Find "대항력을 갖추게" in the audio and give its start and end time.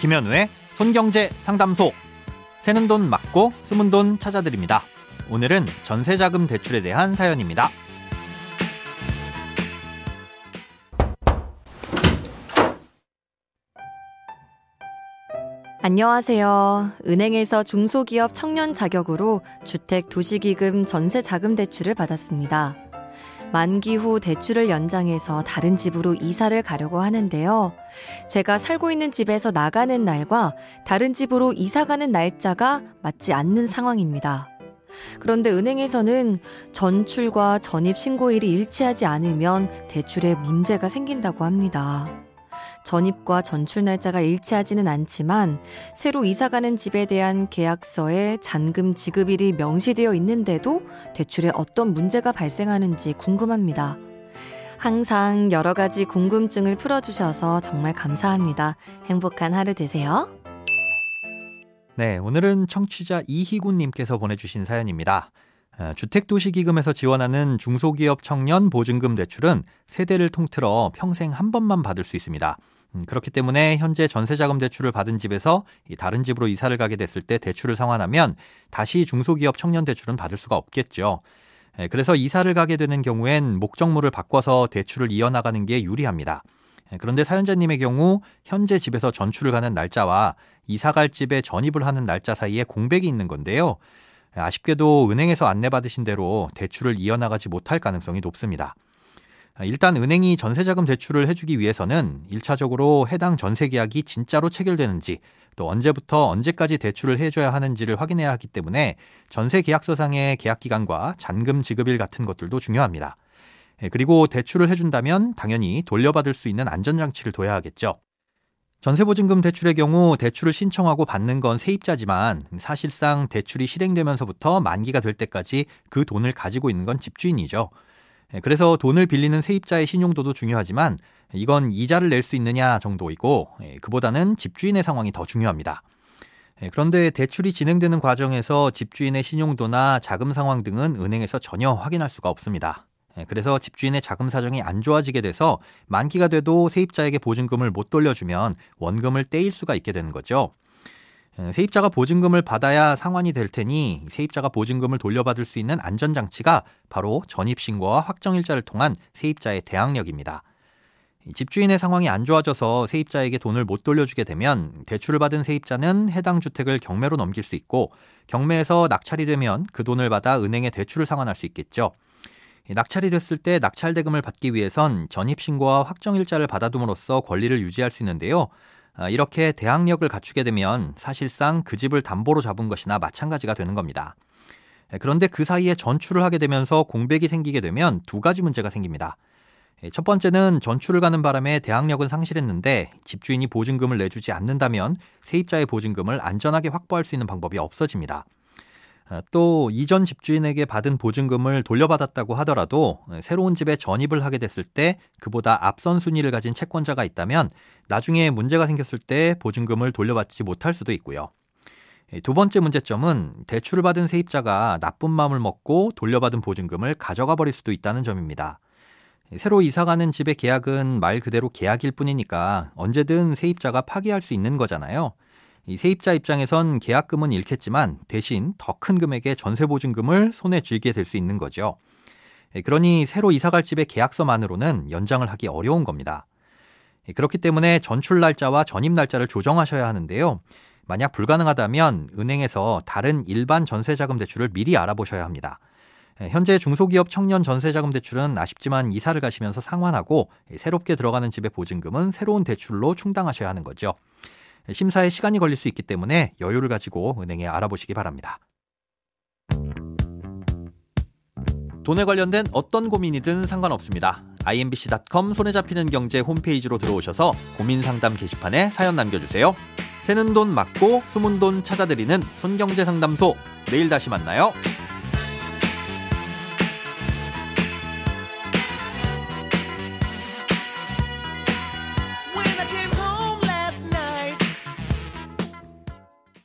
179.52-180.42